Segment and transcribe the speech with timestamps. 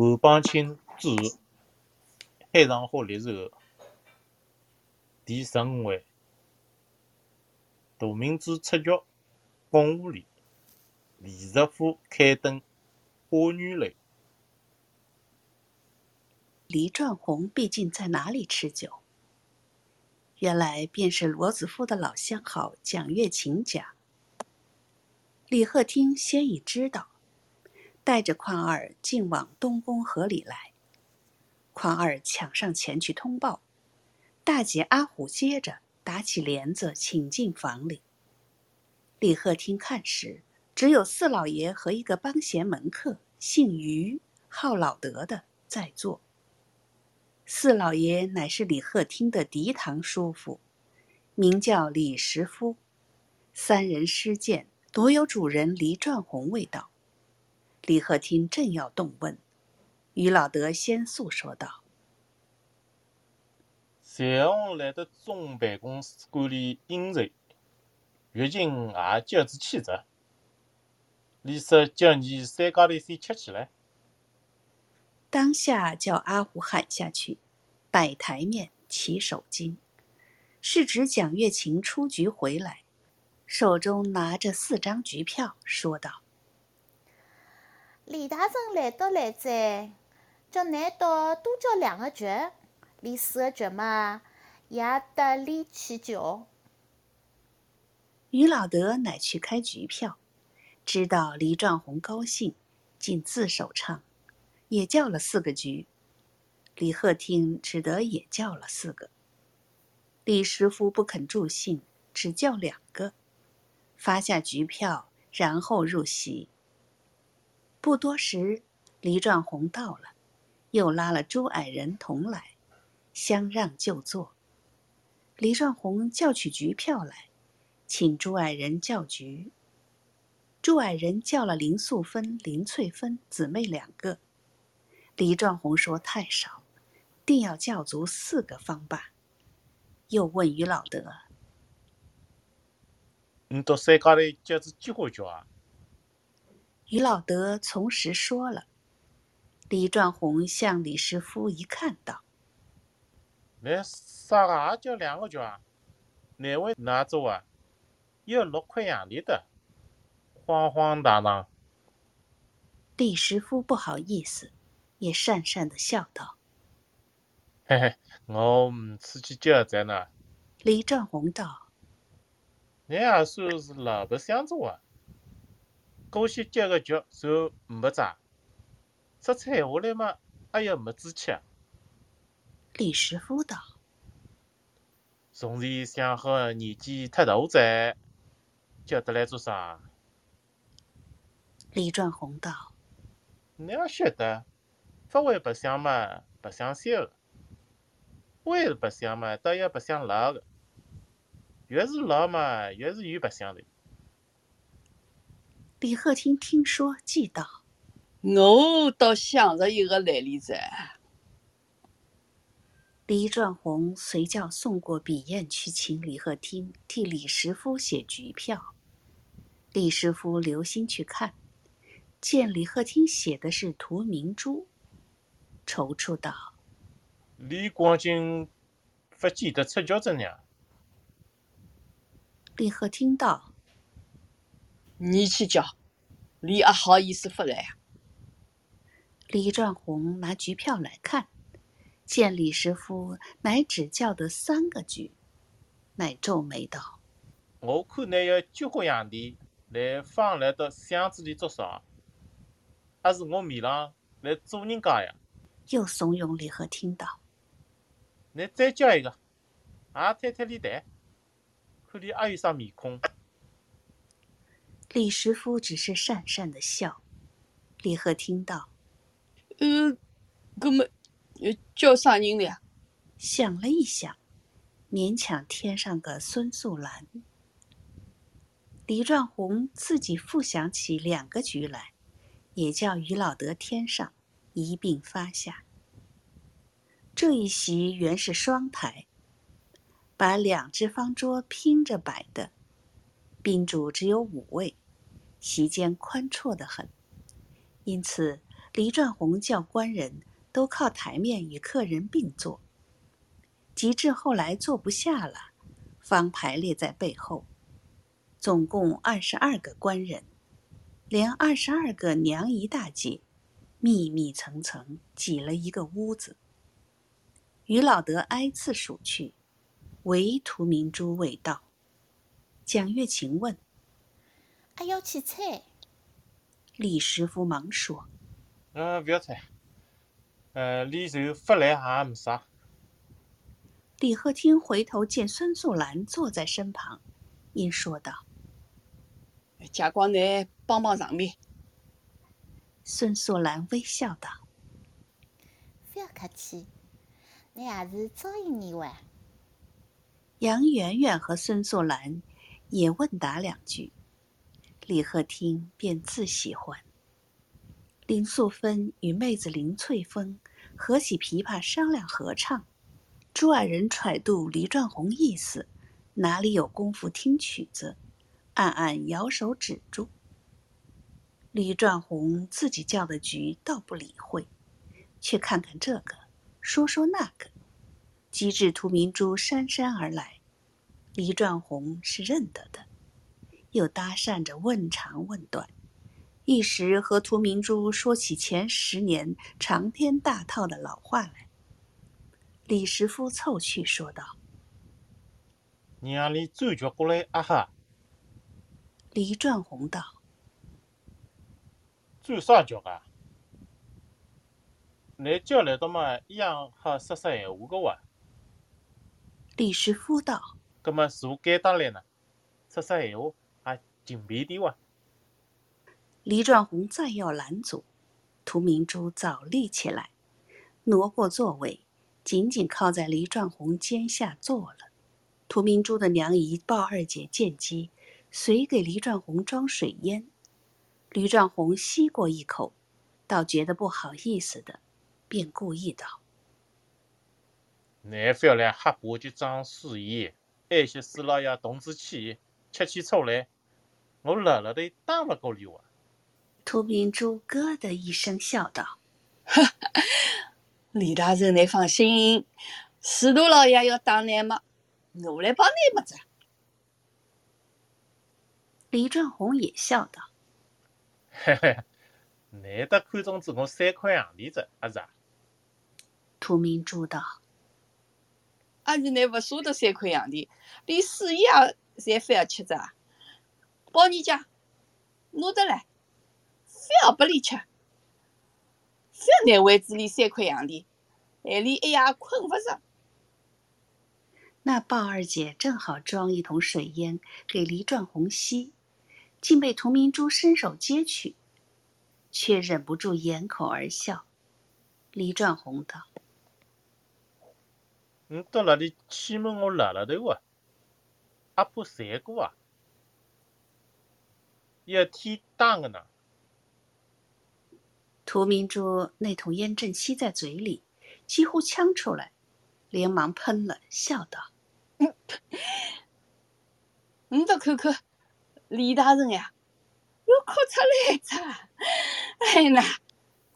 [0.00, 1.10] 侯邦清之，
[2.54, 3.52] 海上花历史后
[5.26, 6.06] 第十五位，
[7.98, 9.04] 大明珠出脚
[9.68, 10.24] 巩无礼，
[11.18, 12.62] 李师傅开灯
[13.28, 13.94] 花女泪。
[16.66, 19.02] 黎壮红毕竟在哪里吃酒？
[20.38, 23.94] 原来便是罗子夫的老相好蒋月琴家。
[25.50, 27.09] 李鹤听先已知道，
[28.02, 30.72] 带着况二竟往东宫河里来。
[31.72, 33.62] 况二抢上前去通报，
[34.44, 38.02] 大姐阿虎接着打起帘子，请进房里。
[39.18, 40.42] 李鹤听看时，
[40.74, 46.20] 只有四老爷和一个帮闲门客，姓于，号老德的在座。
[47.46, 50.60] 四老爷乃是李鹤听的嫡堂叔父，
[51.34, 52.76] 名叫李石夫。
[53.54, 56.89] 三人失见，独有主人黎壮红未到。
[57.90, 59.36] 李鹤听正要动问，
[60.14, 61.82] 于老德先诉说道
[64.00, 67.28] ：“彩虹来到总办公室管理应酬，
[68.30, 70.06] 月琴也叫子去着。
[71.42, 73.70] 李说叫你三家头先吃起来。”
[75.28, 77.38] 当下叫阿虎喊下去，
[77.90, 79.74] 摆台面，起手巾。
[80.60, 82.84] 是指蒋月琴出局回来，
[83.46, 86.19] 手中拿着四张局票，说道
[88.10, 89.92] ：“李大人来到来哉，
[90.50, 92.26] 叫难道多叫两个局？
[92.98, 94.22] 李四个局嘛，
[94.68, 94.82] 也
[95.14, 96.44] 得李去叫。”
[98.30, 100.18] 于老德乃去开局票，
[100.84, 102.56] 知道黎壮红高兴，
[102.98, 104.02] 竟自首唱。
[104.70, 105.86] 也叫了四个局，
[106.74, 109.10] 李鹤听只得也叫了四个。
[110.24, 111.80] 李师傅不肯助兴，
[112.12, 113.12] 只叫两个，
[113.96, 116.48] 发下局票，然后入席。
[117.80, 118.62] 不多时，
[119.00, 120.10] 黎壮红到了，
[120.72, 122.56] 又拉了朱矮人同来，
[123.14, 124.34] 相让就坐。
[125.38, 127.30] 黎壮红叫取局票来，
[127.86, 129.50] 请朱矮人叫局。
[130.60, 134.18] 朱矮人叫了林素芬、林翠芬姊妹两个。
[135.16, 136.62] 李壮红说：“太少，
[137.24, 139.12] 定要叫足四个方罢。”
[140.10, 141.10] 又问于老德
[143.48, 145.46] ：“你到山高头叫只菊花叫啊？”
[146.90, 148.66] 于老德从实说了。
[149.68, 152.22] 李壮红向李师傅一看，道
[153.60, 155.60] ：“那啥个也叫两个叫啊？
[156.36, 157.44] 哪位哪做啊？
[158.24, 159.46] 要六块洋钿的，
[160.44, 161.48] 慌慌荡荡。”
[162.98, 164.52] 李师傅不好意思。
[164.98, 166.36] 也讪讪的笑道
[167.64, 167.96] ：“嘿嘿，
[168.26, 170.08] 我唔出去叫在呢。”
[170.60, 171.70] 李壮红道
[172.84, 174.80] ：“你也算是老白相做啊，
[176.10, 178.18] 过去接个局就没咋，
[179.22, 180.18] 说出闲话来嘛，
[180.50, 181.40] 哎呀没志气啊。”
[182.74, 183.56] 李师傅道
[185.32, 187.96] ：“从前想好年纪太大噻，
[188.84, 189.80] 叫得来做啥？”
[191.72, 192.74] 李壮红道
[193.56, 194.44] ：“你要晓得。”
[195.12, 197.10] 不会白相嘛，白相些个；
[198.44, 200.44] 会白相嘛，倒要白相老个。
[201.66, 203.60] 越是老嘛，越是有白相的。
[205.80, 207.64] 李鹤听听说，记道
[208.20, 210.98] ：“我倒想着一个来历在。”
[213.08, 218.74] 李壮红随叫送过笔砚去请李鹤听替李师傅写局票。
[219.72, 221.32] 李师傅留心去看，
[222.20, 224.68] 见李鹤听写的是屠明珠。
[225.64, 226.56] 踌躇道
[227.38, 228.46] ：“李光景
[229.18, 230.24] 不记得赤脚着呢。”
[232.58, 233.49] 李鹤听到
[235.02, 235.64] ：“你去叫，
[236.40, 237.78] 李阿好意思不来呀。”
[239.28, 241.28] 李壮红拿局票来看，
[242.04, 245.14] 见李师傅乃只叫得三个局，
[245.94, 247.00] 乃皱眉道
[247.60, 249.38] ：“我看你要菊花洋钿
[249.70, 251.80] 来放来到箱子里做啥？
[253.02, 255.14] 还是我面上来做人家呀？”
[255.70, 257.06] 又怂恿李和听到
[258.32, 259.16] ：“你再叫一个，
[259.94, 260.84] 也推推脸蛋，
[261.86, 263.00] 看你还有啥面孔。”
[264.92, 267.02] 李师傅只是讪讪的笑。
[267.82, 268.68] 李贺听到
[269.58, 269.96] ：“呃，
[270.58, 270.90] 哥们，
[271.74, 272.58] 叫啥人了？”
[273.16, 274.16] 想了一想，
[274.90, 277.06] 勉强添上个孙素兰。
[278.86, 281.92] 李壮红自己复想起两个局来，
[282.54, 284.12] 也叫于老德添上。
[284.52, 285.64] 一并发下。
[287.14, 289.06] 这一席原是双台，
[290.16, 292.50] 把两只方桌拼着摆的。
[293.42, 294.76] 宾主只有五位，
[295.40, 296.88] 席间宽绰得很，
[297.84, 298.40] 因此
[298.74, 300.20] 黎传宏叫官人
[300.52, 302.60] 都靠台面与客人并坐，
[303.74, 305.52] 及至后来坐不下了，
[306.00, 307.46] 方排列在背后。
[308.38, 310.24] 总共二十二个官人，
[311.08, 313.22] 连二十二个娘姨大姐，
[313.78, 316.36] 密密层层挤了一个屋子。
[317.64, 319.32] 于老德挨次数去，
[320.02, 321.69] 唯涂明珠未到。
[322.70, 323.58] 蒋月琴问
[324.76, 325.64] 还要去猜？
[326.76, 328.06] 李师傅，忙说
[328.74, 329.42] 呃，不要猜，
[330.52, 332.46] 呃，里头发来也没啥。
[333.98, 337.00] 李鹤听回头见孙素兰坐在身旁，
[337.54, 338.24] 因说道
[339.72, 341.34] 贾光你帮帮场面。
[342.86, 344.30] ：“孙素兰微笑道。”
[345.92, 346.68] 不要客气，
[347.52, 348.96] 你也是早一年哇。
[350.38, 352.22] 杨圆圆和孙素兰
[352.70, 353.92] 也问答两句，
[354.86, 356.78] 李鹤听便自喜欢。
[358.06, 360.38] 林素芬与妹子林翠峰
[360.76, 362.66] 合起琵琶商量合唱，
[363.32, 365.68] 朱二人揣度黎传宏意思，
[366.14, 367.96] 哪里有功夫听曲子，
[368.54, 370.08] 暗暗摇手止住。
[371.52, 374.48] 李传宏自己叫的局倒不理会，
[375.20, 376.16] 却看看这个，
[376.60, 377.50] 说说那个。
[378.30, 380.39] 机智图明珠姗姗而来，
[381.20, 382.86] 黎传宏是认得的，
[383.72, 385.68] 又搭讪着问长问短，
[386.46, 391.46] 一时和涂明珠说起前十年长篇大套的老话来。
[392.64, 394.38] 李师傅凑去说道
[396.00, 397.70] 娘里转角过来啊哈
[399.12, 400.22] ，：“黎传宏道，
[402.22, 403.02] 转啥角啊？
[405.18, 408.00] 你叫来的嘛，一样哈说说闲话个哇。
[409.58, 412.00] 李师傅道，葛么坐简单来呢，
[412.68, 414.74] 说说闲话也勤便点哇。
[416.22, 417.84] 黎传红再要拦阻，
[418.44, 420.10] 涂明珠早立起来，
[420.84, 421.80] 挪过座位，
[422.24, 424.90] 紧紧靠在黎传红肩下坐了。
[425.48, 427.90] 涂明珠的娘姨鲍二姐见机，
[428.30, 430.26] 随给黎传红装水烟。
[431.10, 432.72] 黎传红吸过一口，
[433.26, 434.80] 倒觉得不好意思的，
[435.26, 436.20] 便故意道
[438.02, 440.34] 你不要来吓我就装水烟，
[440.70, 442.38] 爱惜四老爷同志气，
[442.70, 443.48] 吃起醋来，
[444.22, 445.80] 我辣辣的打勿过你哇。
[446.64, 449.00] ：“涂明珠咯的一声笑道。”
[450.92, 452.46] 李大人，你放心，
[453.00, 454.62] 司徒老爷要打你嘛，
[455.24, 456.14] 我来帮你么子。
[458.90, 460.30] 黎传宏也笑道
[461.32, 461.78] 嘿嘿，
[462.50, 465.08] 难得看中子我三块洋钿子，阿是啊
[466.38, 467.20] ？：“涂明珠道。”
[468.90, 470.48] 阿是你勿舍得三块洋钿，
[470.84, 471.48] 连水也
[471.96, 472.92] 侪非要吃着啊？
[473.92, 474.46] 包你家
[475.30, 475.86] 拿得来，
[476.64, 477.54] 非要拨你吃，
[479.12, 480.84] 非要拿位子里三块洋钿，
[481.44, 482.80] 还连一夜困勿着。
[484.64, 488.72] 那鲍二姐正好装一桶水烟给黎传红吸，
[489.40, 491.36] 竟被童明珠伸手接去，
[492.32, 494.24] 却忍不住掩口而笑。
[495.12, 496.08] 黎传红道
[498.32, 500.40] 你到那里欺瞒我辣辣头啊？
[501.56, 502.54] 阿婆馋过啊？
[504.84, 506.06] 一天打个呢
[508.24, 510.80] ？：“涂明珠那桶烟正吸在嘴里，
[511.26, 512.30] 几乎呛出来，
[512.88, 514.38] 连忙喷了，笑道
[517.28, 517.98] 你再看看
[518.68, 519.52] 李大人呀，
[520.24, 521.36] 又哭出来着。
[522.46, 522.80] 哎那，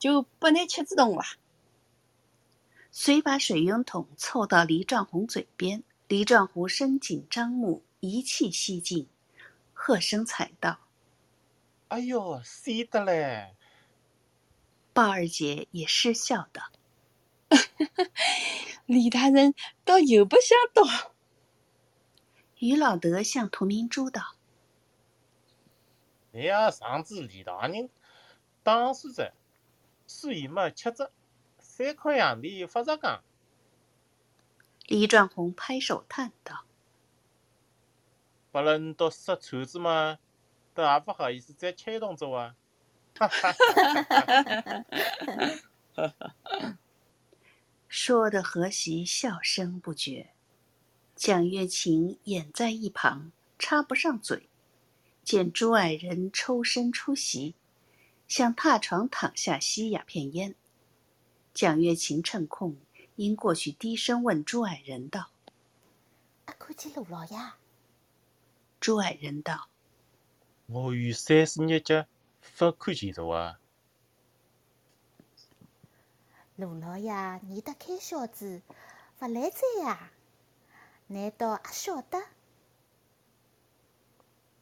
[0.01, 1.25] 就拨你吃子动伐
[2.97, 9.09] ？：‘遂把水烟筒凑到黎壮红嘴边。’黎壮红伸紧张目，一气吸尽，
[9.73, 10.79] 喝声惨道。
[11.89, 13.57] 哎呦，吸得嘞！
[14.93, 16.71] 鲍二姐也失笑道。
[18.87, 21.15] 李大人倒有不想到。
[22.61, 24.37] 于老德向涂明珠道
[26.31, 27.91] 你要上至李大人
[28.63, 29.35] 打算着，
[30.07, 31.11] 水嘛吃着，
[31.77, 33.25] 三块洋钿发啥讲
[34.87, 36.67] ？：“黎传红拍手叹道。”
[38.53, 40.21] 拨了你到杀串子嘛，
[40.73, 42.55] 倒也不好意思再吃一顿子哇！
[43.19, 44.85] 哈哈哈
[45.97, 46.15] 哈
[46.55, 46.79] 哈！
[47.89, 50.31] 说的何喜笑声不绝。
[51.17, 54.49] 蒋月琴掩在一旁，插不上嘴。
[55.25, 57.57] 见朱爱人抽身出席，
[58.29, 60.55] 想踏床躺下吸鸦片烟。
[61.55, 62.77] 蒋月琴趁空，
[63.15, 65.31] 因过去低声问朱矮人道
[66.47, 67.59] 啊，看见路老呀
[68.81, 69.69] ，：“朱矮人道，
[70.67, 72.09] 我与三十日节
[72.59, 73.61] 不看见着啊！
[76.57, 77.13] 卢老爷
[77.45, 78.61] 你的开小子，
[79.21, 80.11] 勿来哉呀？
[81.07, 82.21] 难道也晓得？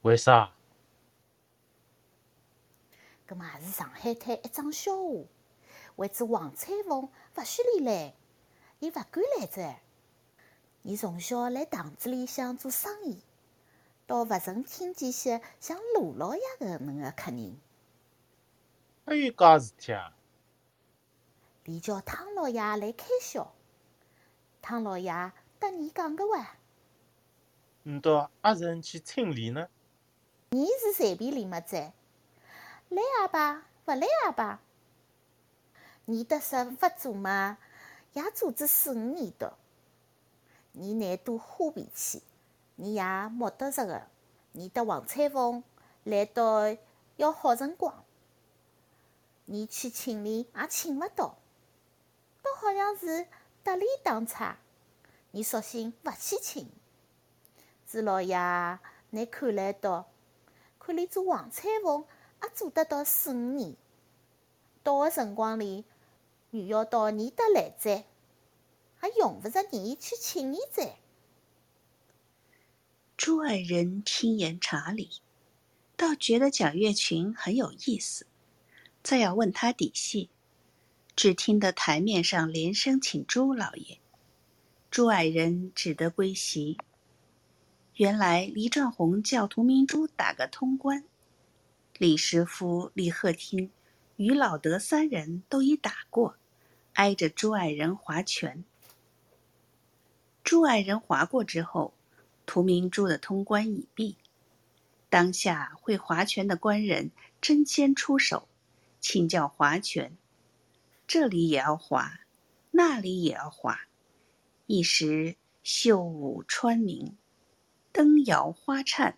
[0.03, 0.53] 为啥？
[3.27, 5.25] 搿么也是上海滩一桩笑话。
[6.03, 8.13] 为子王彩凤勿许里来，
[8.81, 9.73] 伊勿敢来这。
[10.83, 13.23] 伊从小辣堂子里向做生意，
[14.09, 17.57] 倒勿曾听见些像罗老爷搿能个客人。
[19.07, 20.13] 还有介事体啊？
[21.63, 23.55] 便叫汤老爷来开销。
[24.61, 25.13] 汤老爷
[25.61, 26.57] 搭你讲个话，
[27.85, 29.69] 难道阿人去清理呢？
[30.51, 31.77] 你是随便领么子？
[31.77, 34.61] 来也罢，勿来也罢。
[36.05, 37.59] 你得说勿做嘛，
[38.13, 39.53] 也做子四五年多。
[40.73, 42.23] 你难多花脾气，
[42.77, 44.03] 你也莫得着个。
[44.53, 45.63] 你得王彩凤
[46.05, 46.63] 来到
[47.17, 48.05] 要好辰光，
[49.45, 51.37] 你去请礼也请勿到，
[52.43, 53.27] 倒好像是
[53.63, 54.59] 得理当差。
[55.31, 56.71] 你索性勿去请。
[57.87, 58.37] 朱老爷，
[59.11, 60.09] 你看来到，
[60.79, 62.05] 看连做王彩凤
[62.43, 63.77] 也做得到四五年，
[64.83, 65.85] 到个辰光里，
[66.55, 68.05] 女要到你得来哉，
[68.95, 70.99] 还用不着你去请你哉。
[73.17, 75.09] 朱爱人听言查理，
[75.97, 78.27] 倒觉得蒋月群很有意思，
[79.03, 80.29] 再要问他底细，
[81.17, 83.99] 只听得台面上连声请朱老爷，
[84.91, 86.77] 朱爱人只得归席。
[87.95, 91.05] 原来黎壮宏叫涂明珠打个通关，
[91.97, 93.71] 李师傅、李鹤听、
[94.17, 96.37] 于老德三人都已打过，
[96.95, 98.65] 挨着朱爱人划拳。
[100.45, 101.95] 朱爱人划过之后。
[102.45, 104.17] 涂明珠的通关已毕，
[105.09, 108.49] 当下会划拳的官人争先出手，
[109.01, 110.19] 请教划拳。
[111.07, 112.19] 这里也要划，
[112.73, 113.83] 那里也要划，
[114.67, 117.17] 一时袖舞穿鸣，
[117.93, 119.17] 灯摇花颤，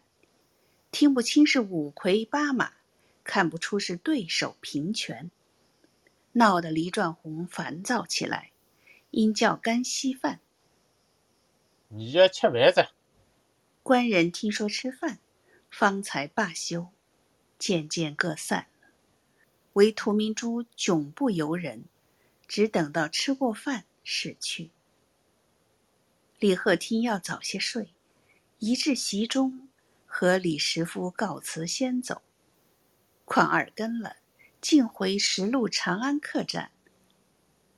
[0.93, 2.75] 听不清是五魁八马，
[3.25, 5.31] 看不出是对手平拳，
[6.35, 8.53] 闹得黎壮红烦躁起来，
[9.11, 10.41] 因叫干稀饭。
[11.89, 12.89] 你要吃饭子。
[13.83, 15.19] 官人听说吃饭，
[15.71, 16.89] 方才罢休，
[17.59, 18.89] 渐渐各散了。
[19.75, 21.85] 唯屠明珠窘不由人，
[22.49, 24.71] 只等到吃过饭驶去。
[26.41, 27.95] 李鹤听要早些睡，
[28.59, 29.69] 一至席中，
[30.05, 32.23] 和李师傅告辞先走。
[33.25, 34.17] 况二跟了，
[34.65, 36.73] 径回石路长安客栈。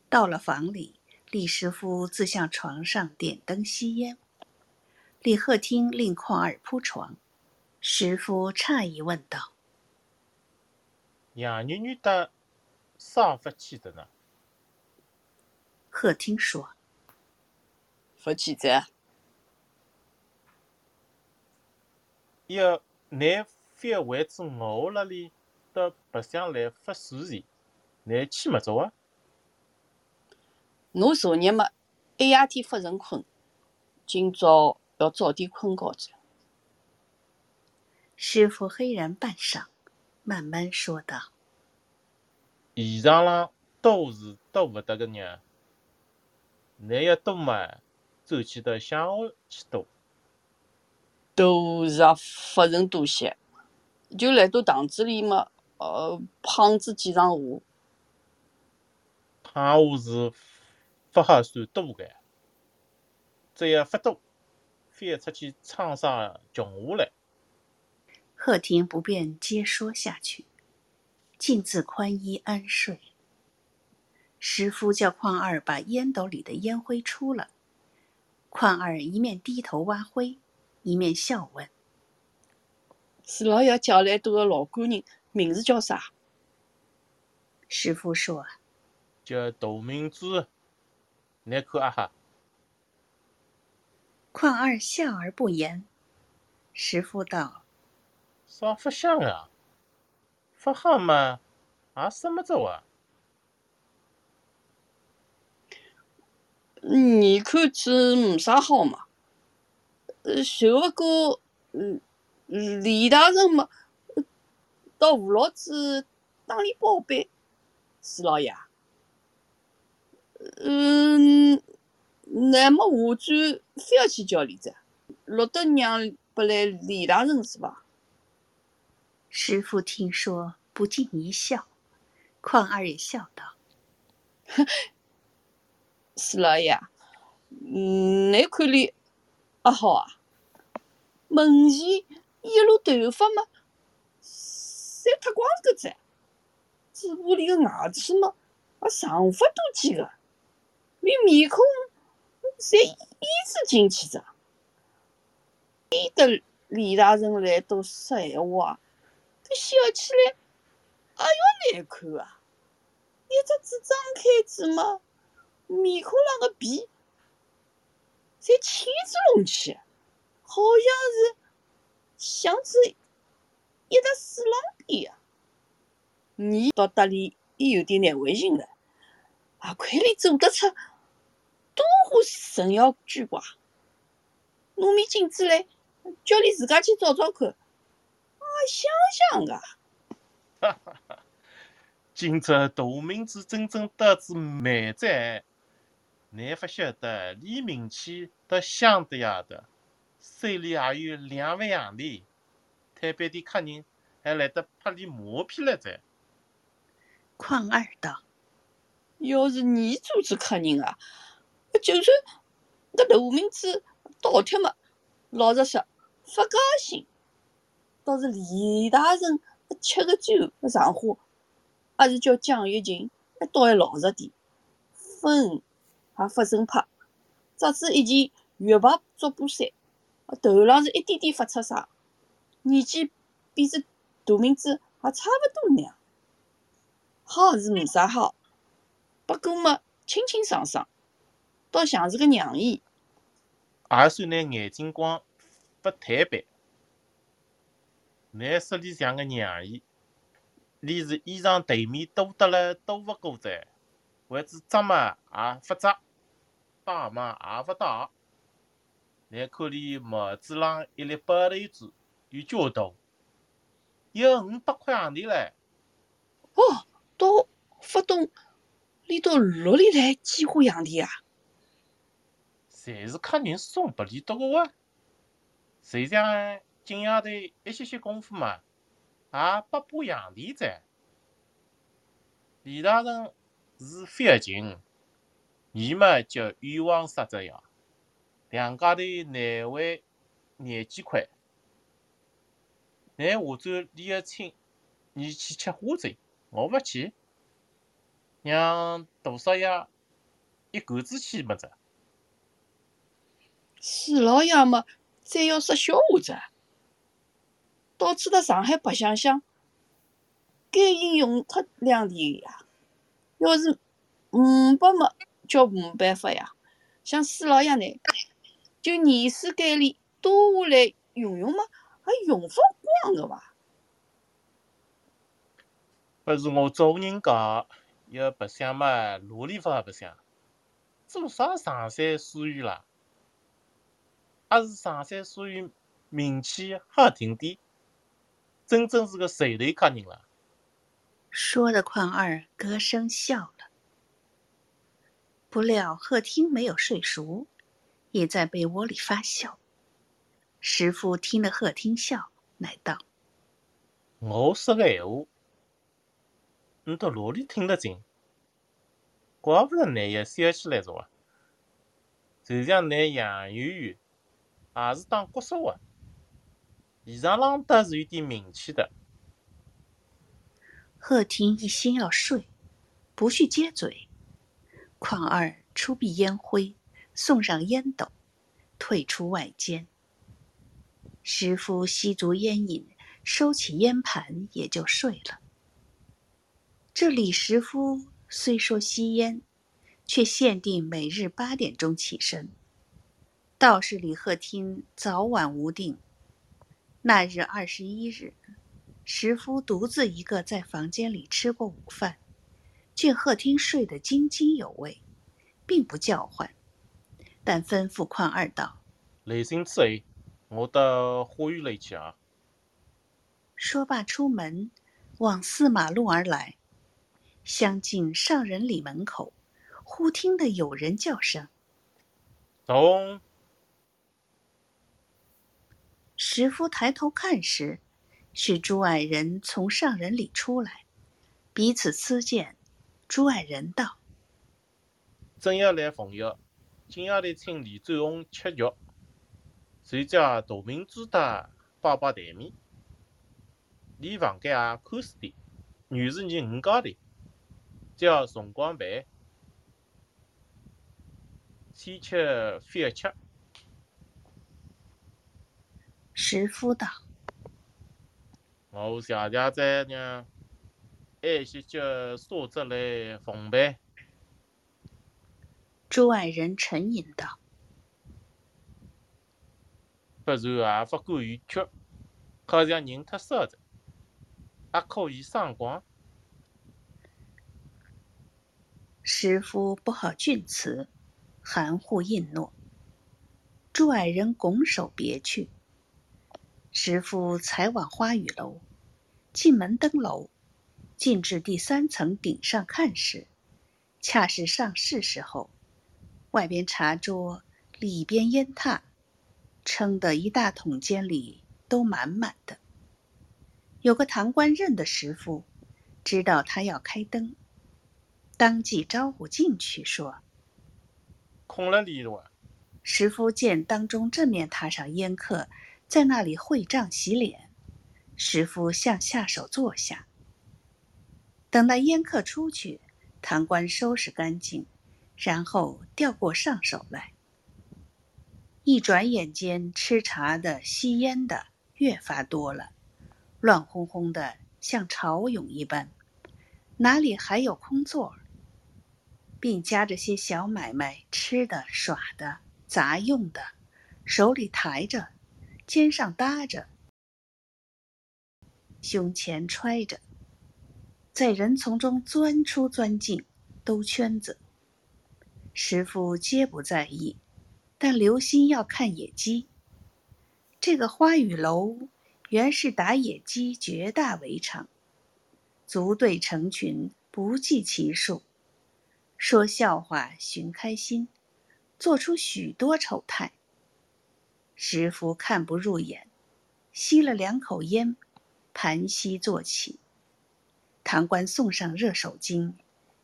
[0.09, 1.00] 到了房里，
[1.33, 4.16] 李师傅自向床上点灯吸烟。
[5.19, 7.16] 李鹤听令况儿铺床，
[7.81, 9.52] 师傅诧异问道
[11.35, 12.31] ：“杨女女的
[12.97, 14.07] 啥福气的呢？”
[15.90, 16.71] 贺听说
[18.14, 18.87] ：“福气在。
[22.47, 25.33] 要乃非为子我那里
[25.76, 27.45] 到白相来发事前，
[28.04, 28.92] 乃去么着啊？
[30.92, 31.68] 侬昨日么
[32.16, 33.23] 一夜天发成困，
[34.06, 36.14] 今朝。”要早点困觉着。
[38.16, 39.66] 师傅黑然半晌，
[40.23, 41.18] 慢慢说道
[42.73, 43.50] ：“衣裳浪
[43.83, 45.40] 都是都勿得个呢。
[46.78, 47.76] 你要多嘛，
[48.25, 49.87] 走去到乡下去多。
[51.35, 52.00] 都是
[52.54, 53.37] 发成多些，
[54.18, 57.62] 就来到堂子里嘛，呃，胖子几场话。
[59.42, 60.33] 胖话是
[61.12, 62.11] 不好算多个，
[63.54, 64.21] 只要不多。”
[64.88, 67.12] 非要出去唱啥穷话来？
[68.35, 70.47] 贺廷不便接说下去，
[71.37, 72.99] 径自宽衣安睡。
[74.38, 77.50] 师傅叫邝二把烟斗里的烟灰出了，
[78.49, 80.38] 邝二一面低头挖灰，
[80.83, 81.68] 一面笑问
[83.23, 85.04] ：“是老爷叫来多个老官人，
[85.37, 86.12] 名字叫啥？”
[87.69, 88.47] 师傅说
[89.23, 90.47] ：“叫杜明珠，
[91.45, 92.12] 你看啊哈。”
[94.33, 95.85] 况二笑而不言。
[96.73, 97.64] 师傅道
[98.47, 99.50] ：“啥不像啊？
[100.59, 101.40] 不好嘛，
[101.97, 102.83] 也什么着啊？
[106.83, 109.07] 你看起没啥好嘛。
[110.23, 111.40] 呃，就不过，
[111.73, 112.00] 嗯，
[112.47, 113.69] 李大人嘛，
[114.98, 116.06] 到吴老子
[116.46, 117.30] 当里报备，
[118.00, 118.54] 四老爷。
[120.58, 121.62] 嗯。”
[122.28, 124.74] 那么下转非要去叫李子，
[125.26, 127.84] 落得让不来李大人是吧？
[129.30, 131.68] 师傅听说，不禁一笑，
[132.40, 133.54] 况二也笑道
[136.16, 136.80] ：“四老爷，
[137.50, 138.92] 嗯，你看里
[139.62, 140.18] 还好啊？
[141.28, 141.88] 门前
[142.42, 143.46] 一路头发嘛，
[145.06, 145.96] 侪脱光个噻，
[146.92, 148.34] 嘴巴里个牙齿嘛，
[148.80, 150.10] 还长发多几个，
[150.98, 151.60] 连面孔
[152.58, 154.25] 侪一字进去着。
[155.88, 158.80] 记得李大人来都说闲话，
[159.44, 160.34] 这笑起来
[161.14, 162.40] 还要难看啊！
[163.28, 165.00] 一只嘴张开子嘛，
[165.68, 166.88] 面孔上个皮
[168.42, 169.78] 侪青子隆起，
[170.42, 170.84] 好像
[171.14, 171.36] 是
[172.18, 172.96] 像只
[173.88, 175.19] 一只水狼边呀。
[176.37, 178.69] 你到搭里也有点难为情了，
[179.59, 180.69] 啊，亏你做得出
[181.75, 183.40] 多花神妖巨怪，
[184.75, 185.66] 拿面镜子来，
[186.25, 188.90] 叫你自家去找找看，啊，想
[189.31, 189.55] 想个。
[190.61, 191.23] 哈哈！
[192.14, 195.45] 今朝大明子真正得知蛮哉，
[196.31, 199.64] 乃不晓得李明启和乡的呀的
[200.21, 202.23] 手里还有两万洋钿，
[202.98, 203.84] 摊板店客人
[204.22, 206.00] 还来得拍你马屁了哉？
[207.36, 208.22] 况二道
[209.18, 210.96] ：“要是你组织客人啊，
[211.82, 212.06] 就算
[212.94, 213.84] 搿大明子
[214.22, 214.74] 倒贴嘛，
[215.28, 215.86] 老实说
[216.24, 217.06] 发高兴。
[218.02, 219.40] 倒是李大人
[219.80, 221.18] 吃个酒上火，
[221.98, 223.10] 还是叫蒋玉琴
[223.52, 224.30] 倒还老实点，
[224.94, 226.86] 分也不甚拍，
[227.58, 229.68] 只子一件月白足布衫，
[230.40, 231.88] 头浪是一点点发出啥，
[232.68, 233.11] 年纪
[233.54, 233.80] 比这
[234.24, 235.94] 大明子还差勿多呢。”
[237.29, 238.35] 好是没啥好，
[239.26, 240.88] 不过嘛，清清爽爽，
[241.70, 242.83] 倒像是个娘姨。
[243.90, 245.22] 也算拿眼睛光
[245.83, 246.44] 不太白。
[248.31, 249.83] 乃说里像个娘姨，
[250.81, 253.66] 连是衣裳头面多得了多勿过哉？
[254.29, 256.00] 为之扎嘛也勿扎，
[256.85, 258.11] 打嘛也勿打。
[259.29, 261.92] 乃看里帽子浪一粒白头珠
[262.38, 262.92] 有交大，
[264.12, 265.53] 有五百块洋钿唻。
[266.55, 266.87] 哦。
[267.18, 267.49] 到
[267.81, 268.29] 发动，
[269.05, 271.09] 连到六里来几花洋钿啊？
[272.70, 274.70] 侪是客人送拨你多个，
[275.81, 277.29] 谁想今夜头
[277.64, 278.61] 一歇歇功夫嘛，也
[279.33, 280.83] 八把洋钿在。
[282.64, 283.33] 李大人
[283.79, 284.77] 是飞禽，
[285.72, 287.62] 你嘛叫冤枉杀只呀？
[288.51, 289.01] 两家头
[289.33, 290.05] 难为
[290.59, 291.27] 廿几块，
[293.16, 294.52] 乃下周李个亲，
[295.14, 296.11] 你去吃花酒。
[296.50, 297.12] 我不去，
[298.42, 299.87] 让大少爷
[300.70, 301.70] 一杆子去么子？
[303.81, 304.85] 四老爷嘛，
[305.22, 306.37] 再要说笑话子，
[307.98, 309.42] 到处到上海白相相，
[310.70, 312.64] 该应用脱两钿呀。
[313.38, 313.79] 要是
[314.31, 315.14] 五百么，
[315.48, 316.52] 叫没办法呀。
[317.05, 318.00] 像四老爷呢，
[318.81, 321.64] 就年事改里多下来用用嘛，
[322.02, 322.48] 还用不
[326.25, 327.66] 不是我找人讲，
[328.09, 330.16] 要白相嘛，哪里法白相？
[331.07, 332.85] 做啥上山书院啦？
[334.49, 335.71] 还是上山书院
[336.09, 337.59] 名气好听点，
[338.66, 340.23] 真正是个随头客人了。
[341.31, 343.71] 说的邝二咯声笑了。
[345.49, 347.47] 不料贺听没有睡熟，
[348.11, 349.59] 也在被窝里发笑。
[350.59, 352.99] 师傅听了贺听笑，乃道
[354.21, 355.25] ：“我说个闲话。”
[356.85, 358.01] 你到哪里听得进？
[359.40, 361.09] 怪不得你也笑起来着。
[362.45, 363.99] 就像那杨圆圆，
[364.75, 365.81] 也是当国手的，
[367.05, 368.90] 现场浪倒是有点名气的。
[370.97, 372.49] 贺听一心要睡，
[373.14, 374.09] 不去接嘴。
[374.99, 376.77] 况二出避烟灰，
[377.14, 378.11] 送上烟斗，
[378.79, 379.88] 退出外间。
[381.28, 382.86] 师傅吸足烟瘾，
[383.24, 385.40] 收起烟盘，也就睡了。
[386.94, 389.42] 这李师傅虽说吸烟，
[390.06, 392.48] 却限定每日八点钟起身。
[393.58, 395.98] 倒是李鹤听早晚无定。
[397.02, 398.32] 那日二十一日，
[399.04, 402.18] 石夫独自一个在房间里吃过午饭，
[402.94, 405.02] 见鹤听睡得津津有味，
[405.66, 406.54] 并不叫唤，
[407.42, 408.80] 但吩咐邝二道
[409.26, 409.86] ：“雷声之后，
[410.48, 412.16] 我到花园里去啊。”
[413.56, 414.70] 说罢出门，
[415.18, 416.56] 往四马路而来。
[417.44, 419.32] 相进上人里门口，
[419.85, 421.48] 忽听得有人叫声
[422.64, 423.20] ：“走！”
[426.16, 427.78] 石夫抬头看时，
[428.32, 430.85] 是朱矮人从上人里出来，
[431.52, 432.56] 彼此私见。
[433.06, 433.98] 朱矮人道
[435.38, 436.37] ：“正要来逢月，
[436.88, 438.76] 今夜里请李占红吃肉，
[439.87, 441.49] 随叫大明珠的
[441.81, 442.53] 包包台面。
[443.99, 445.33] 连房间也看书的，
[445.90, 446.99] 原是你五家的，
[447.94, 449.07] 叫辰光盘，
[451.72, 453.14] 先吃饭吃。
[456.12, 456.88] 石夫道
[458.70, 460.27] ：“我谢谢在呢，
[461.22, 463.77] 爱惜叫素质来奉陪。”
[465.88, 467.38] 朱爱人沉吟道
[470.26, 471.68] ：“不然也不敢远吃，
[472.46, 473.56] 好像人太少着，
[474.72, 475.80] 还可以赏光。”
[479.04, 480.88] 师傅不好峻辞，
[481.40, 482.52] 含糊应诺。
[483.72, 485.48] 朱矮人拱手别去。
[486.72, 488.60] 师傅才往花雨楼，
[489.32, 490.28] 进门登楼，
[490.96, 493.28] 进至第三层顶上看时，
[494.00, 495.50] 恰是上市时候。
[496.32, 497.44] 外边茶桌，
[497.78, 498.80] 里边烟榻，
[499.66, 502.57] 撑得一大桶间里都满满的。
[503.83, 505.44] 有个堂官认得师傅，
[506.02, 507.37] 知道他要开灯，
[508.38, 510.22] 当即招呼进去，说
[511.46, 512.22] ：“空了里头。”
[512.83, 515.48] 师傅见当中正面榻上烟客。
[515.88, 517.48] 在那里会账洗脸，
[518.16, 520.09] 师傅向下手坐下。
[521.48, 522.81] 等待烟客出去，
[523.22, 524.66] 堂官收拾干净，
[525.16, 527.12] 然后调过上手来。
[528.68, 532.70] 一转眼间，吃茶的、吸烟的越发多了，
[533.38, 535.88] 乱哄哄的，像潮涌一般，
[536.79, 538.16] 哪里还有空座？
[539.38, 543.40] 并夹着些小买卖，吃的、耍的、杂用的，
[544.05, 545.11] 手里抬着。
[545.64, 546.66] 肩上搭着，
[548.83, 550.00] 胸前揣着，
[551.12, 553.24] 在人丛中钻出钻进，
[553.62, 554.40] 兜圈子。
[555.55, 557.16] 师傅皆不在意，
[557.78, 559.46] 但留心要看野鸡。
[560.60, 561.88] 这个花雨楼
[562.30, 564.68] 原是打野鸡绝大围场，
[565.66, 568.22] 族队成群，不计其数。
[569.16, 571.08] 说笑话寻开心，
[571.78, 573.32] 做出许多丑态。
[574.54, 576.08] 师傅看不入眼，
[576.72, 577.96] 吸了两口烟，
[578.52, 579.78] 盘膝坐起。
[580.82, 582.54] 堂官送上热手巾，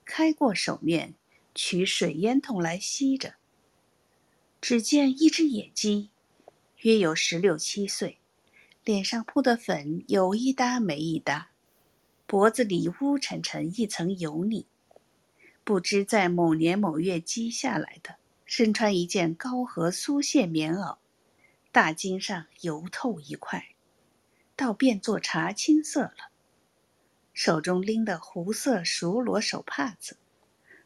[0.05, 1.15] 开过手面，
[1.55, 3.35] 取水烟筒来吸着。
[4.63, 6.11] 只见一只野鸡，
[6.83, 8.21] 约有十六七岁，
[8.85, 11.51] 脸上铺的粉有一搭没一搭，
[12.29, 14.69] 脖子里乌沉沉一层油腻，
[15.65, 18.15] 不知在某年某月积下来的。
[18.45, 20.99] 身穿一件高和苏线棉袄。
[21.73, 23.75] 大襟上油透一块，
[24.55, 26.31] 倒变作茶青色了。
[27.33, 30.19] 手中拎的湖色熟罗手帕子，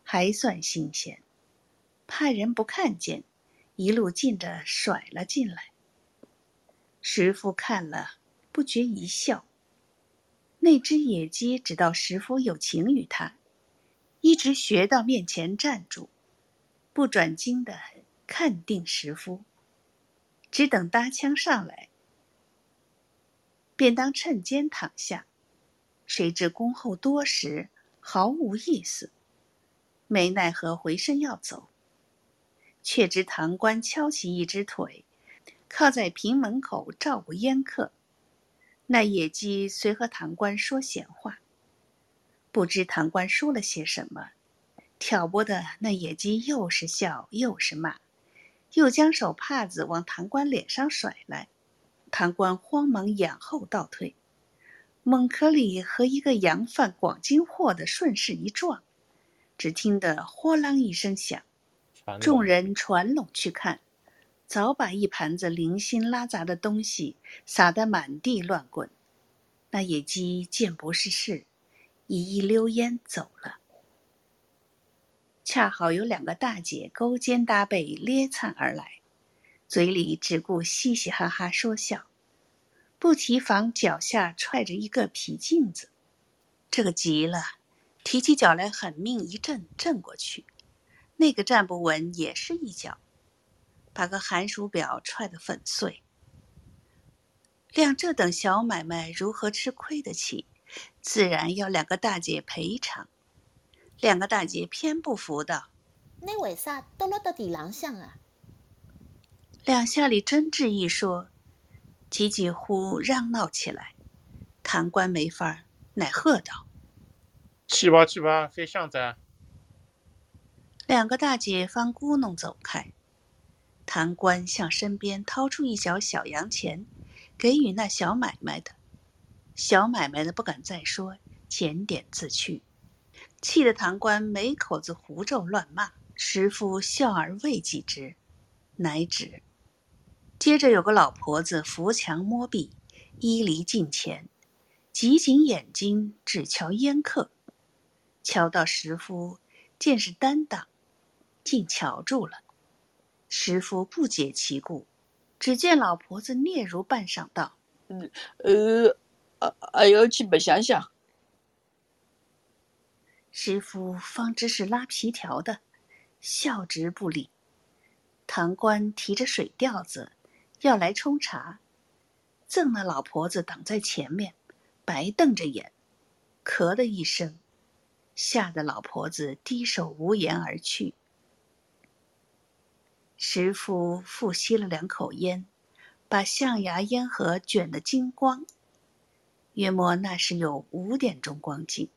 [0.02, 1.20] 还算新鲜，
[2.06, 3.24] 怕人不看见，
[3.76, 5.70] 一路劲着甩了进来。
[7.00, 8.16] 石夫看了，
[8.50, 9.46] 不觉一笑。
[10.58, 13.36] 那只野鸡知道石夫有情于他，
[14.20, 16.08] 一直学到面前站住，
[16.92, 17.78] 不转睛的
[18.26, 19.44] 看定石夫。
[20.50, 21.90] 只等搭枪上来，
[23.76, 25.26] 便当趁间躺下。
[26.06, 27.68] 谁知恭候多时，
[28.00, 29.12] 毫无意思，
[30.06, 31.68] 没奈何回身要走，
[32.88, 35.04] 却知堂官敲起一只腿，
[35.68, 37.90] 靠在平门口照顾烟客。
[38.86, 41.40] 那野鸡随和堂官说闲话，
[42.52, 44.28] 不知堂官说了些什么，
[45.00, 47.96] 挑拨的那野鸡又是笑又是骂。
[48.74, 51.48] 又将手帕子往堂官脸上甩来，
[52.12, 54.14] 堂官慌忙掩后倒退，
[55.02, 58.84] 猛壳里和一个洋贩广进货的顺势一撞，
[59.58, 61.42] 只听得豁啷一声响，
[62.20, 63.80] 众人传拢去看，
[64.46, 68.88] 早把一盘子零星拉杂的东西撒得满地乱滚。
[69.70, 71.44] 那野鸡见不是事，
[72.06, 73.58] 一一溜烟走了。
[75.42, 79.00] 恰好有两个大姐勾肩搭背咧灿而来，
[79.66, 82.06] 嘴里只顾嘻嘻哈哈说笑，
[82.98, 85.88] 不提防脚下踹着一个皮镜子。
[86.70, 87.40] 这个急了，
[88.04, 90.44] 提起脚来狠命一震，震过去；
[91.16, 92.98] 那个站不稳，也是一脚，
[93.92, 96.02] 把个寒暑表踹得粉碎。
[97.72, 100.46] 谅这等小买卖如何吃亏得起？
[101.00, 103.08] 自然要两个大姐赔偿。
[104.00, 105.68] 两个大姐偏不服道
[106.20, 108.18] ：“你为啥都落到地浪向啊？”
[109.64, 111.28] 两下里争执一说，
[112.10, 113.94] 几几乎嚷闹起来。
[114.62, 116.66] 堂官没法，乃喝道
[117.68, 119.16] ：“去吧去吧，飞香子！”
[120.86, 122.92] 两个大姐方咕哝走开。
[123.86, 126.86] 堂官向身边掏出一角小洋钱，
[127.36, 128.70] 给予那小买卖的。
[129.56, 131.16] 小买卖的不敢再说，
[131.48, 132.62] 检点自去，
[133.40, 135.92] 气得堂官没口子胡咒乱骂。
[136.14, 138.14] 师傅笑而未及之，
[138.76, 139.42] 乃止。
[140.38, 142.70] 接着有个老婆子扶墙摸壁，
[143.18, 144.28] 依离近前，
[144.92, 147.30] 挤紧眼睛只瞧烟客，
[148.22, 149.38] 瞧到石夫，
[149.78, 150.66] 见是单当，
[151.46, 152.42] 竟瞧住了。
[153.28, 154.86] 师傅不解其故，
[155.38, 157.56] 只见老婆子嗫嚅半晌道
[158.44, 158.98] ：“呃，
[159.38, 160.90] 啊，还要去白想想。”
[163.32, 165.60] 师傅方知是拉皮条的。
[166.20, 167.30] 笑直不理，
[168.26, 170.10] 堂官提着水吊子
[170.62, 171.60] 要来冲茶，
[172.48, 174.34] 赠那老婆子挡在前面，
[174.84, 175.70] 白瞪着眼，
[176.44, 177.38] 咳的一声，
[178.16, 180.94] 吓得老婆子低首无言而去。
[183.16, 185.46] 师傅复吸了两口烟，
[186.08, 188.44] 把象牙烟盒卷得精光，
[189.54, 191.88] 约莫那时有五点钟光景，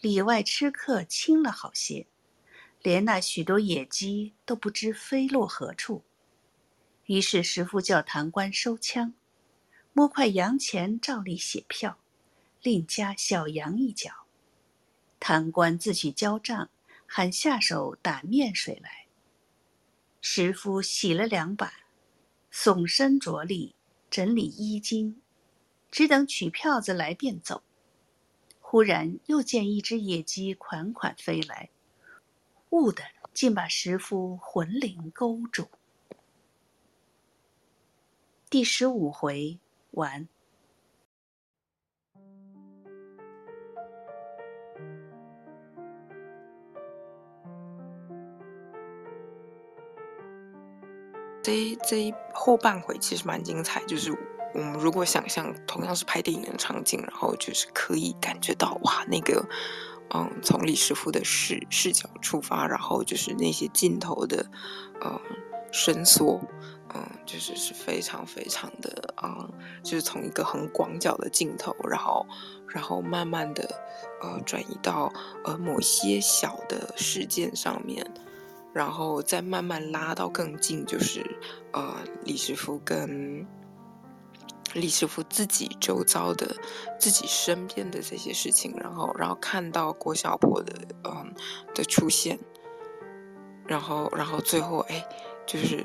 [0.00, 2.06] 里外吃客轻了好些。
[2.82, 6.04] 连那许多野鸡都不知飞落何处，
[7.06, 9.14] 于是师傅叫堂官收枪，
[9.92, 11.98] 摸块洋钱照例写票，
[12.62, 14.26] 另加小洋一角。
[15.18, 16.68] 堂官自去交账，
[17.06, 19.05] 喊下手打面水来。
[20.28, 21.72] 师傅洗了两把，
[22.52, 23.76] 耸身着力
[24.10, 25.22] 整理衣襟，
[25.88, 27.62] 只等取票子来便走。
[28.60, 31.70] 忽然又见一只野鸡款款飞来。
[32.70, 35.68] 兀的，竟把石夫魂灵勾住。
[38.50, 39.60] 第十五回
[39.92, 40.28] 完。
[51.46, 54.10] 这这后半回其实蛮精彩，就是
[54.52, 59.48] 我们如果想象同样是拍电影的场景，然后就是可以感觉到哇那个。
[60.10, 64.46] 嗯，从李师傅的视视角出发，然后就是那些镜头的，
[65.04, 65.20] 嗯，
[65.72, 66.40] 伸缩，
[66.94, 69.48] 嗯，就是是非常非常的啊，
[69.82, 72.24] 就是从一个很广角的镜头，然后，
[72.68, 73.68] 然后慢慢的，
[74.22, 75.12] 呃，转移到
[75.44, 78.08] 呃某些小的事件上面，
[78.76, 81.24] 然后再慢慢拉到更近，就是
[81.72, 83.46] 呃李师傅跟。
[84.74, 86.54] 李师傅自己周遭的、
[86.98, 91.32] 自己身边的这些事情，然后，然后看到郭小婆的，嗯，
[91.74, 92.38] 的出现，
[93.66, 95.02] 然后，然后最后，哎，
[95.46, 95.82] 就是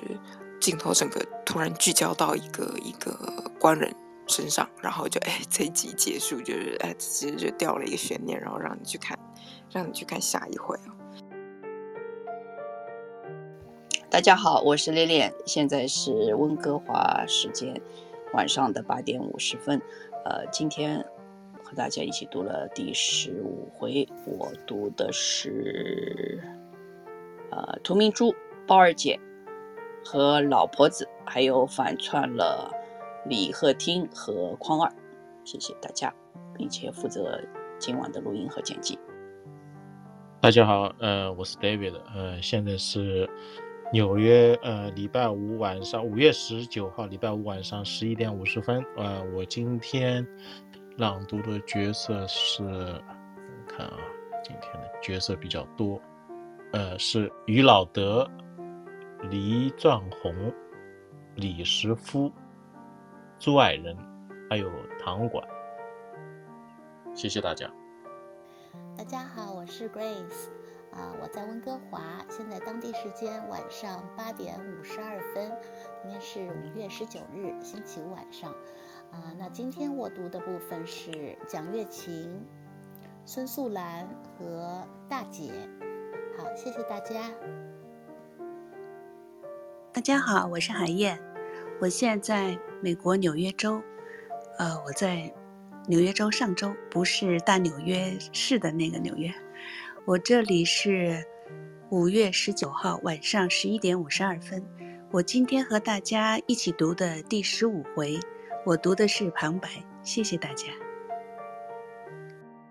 [0.59, 3.15] 镜头整个突然聚焦到一个一个
[3.57, 3.95] 官人
[4.27, 9.17] 身上，然后就，哎，这一集结束，就是，哎，其实就掉了一个悬念，然后让你去看，
[9.71, 11.00] 让你去看下一回啊。
[14.11, 17.81] 大家好，我是恋恋，现在是温哥华时间。
[18.33, 19.81] 晚上的八点五十分，
[20.25, 20.99] 呃，今天
[21.63, 26.43] 和大家一起读了第十五回，我读的是
[27.51, 28.35] 呃屠明珠、
[28.67, 29.17] 包二姐
[30.03, 32.69] 和老婆子，还有反串了
[33.25, 34.91] 李鹤汀和匡二，
[35.45, 36.13] 谢谢大家，
[36.53, 37.39] 并且负责
[37.79, 38.99] 今晚的录音和剪辑。
[40.41, 43.29] 大家好，呃，我是 David，呃，现在是。
[43.93, 50.25] 纽约，呃，礼拜五晚上，五月十九号，礼拜五晚上十一点五十分，呃，我今天
[50.95, 52.63] 朗读的角色是，
[53.67, 53.97] 看啊，
[54.41, 56.01] 今天的角色比较多，
[56.71, 58.25] 呃，是于老德、
[59.29, 60.33] 黎壮红、
[61.35, 62.31] 李石夫、
[63.39, 63.97] 朱爱人，
[64.49, 64.71] 还有
[65.03, 65.45] 唐管。
[67.13, 67.69] 谢谢大家。
[68.97, 70.60] 大家好，我是 Grace。
[70.91, 75.49] 啊，我在温哥华，现在当地时间晚上八点五十二分，
[76.01, 78.51] 今天是五月十九日，星期五晚上。
[79.11, 82.45] 啊，那今天我读的部分是蒋月琴、
[83.25, 85.51] 孙素兰和大姐。
[86.37, 87.31] 好，谢谢大家。
[89.93, 91.17] 大家好，我是海燕，
[91.79, 93.81] 我现在在美国纽约州。
[94.57, 95.33] 呃，我在
[95.87, 99.33] 纽约州上周，不是大纽约市的那个纽约。
[100.03, 101.23] 我这里是
[101.91, 104.65] 五月十九号晚上十一点五十二分。
[105.11, 108.19] 我今天和大家一起读的第十五回，
[108.65, 109.69] 我读的是旁白。
[110.01, 110.69] 谢谢大家，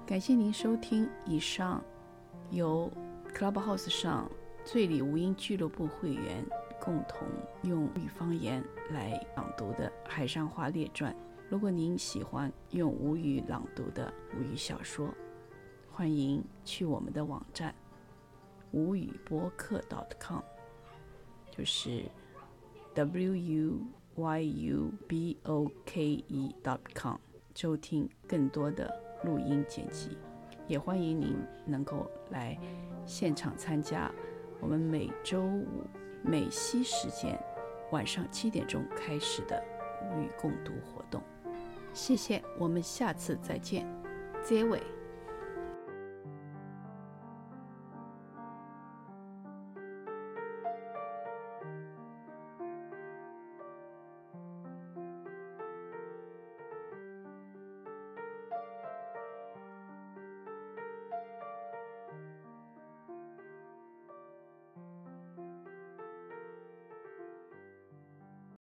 [0.04, 1.80] 感谢您收听以上
[2.50, 2.90] 由
[3.32, 4.28] Clubhouse 上
[4.64, 6.44] 醉里吴音俱乐部会员
[6.80, 7.28] 共同
[7.62, 11.12] 用吴语方言来朗读的《海上花列传》。
[11.48, 15.08] 如果您喜欢用吴语朗读的吴语小说，
[16.00, 17.74] 欢迎去我们的网站
[18.70, 19.84] 无语播客
[20.18, 20.40] .com，
[21.50, 22.06] 就是
[22.94, 23.78] w u
[24.14, 26.56] y u b o k e
[26.94, 27.16] .com，
[27.54, 28.90] 收听更多的
[29.24, 30.16] 录音剪辑。
[30.66, 31.36] 也欢迎您
[31.66, 32.58] 能够来
[33.04, 34.10] 现场参加
[34.58, 35.84] 我们每周五
[36.22, 37.38] 美西时间
[37.90, 39.62] 晚上七点钟开始的
[40.10, 41.22] 无语共读活动。
[41.92, 43.86] 谢谢，我们下次再见，
[44.42, 44.80] 结尾。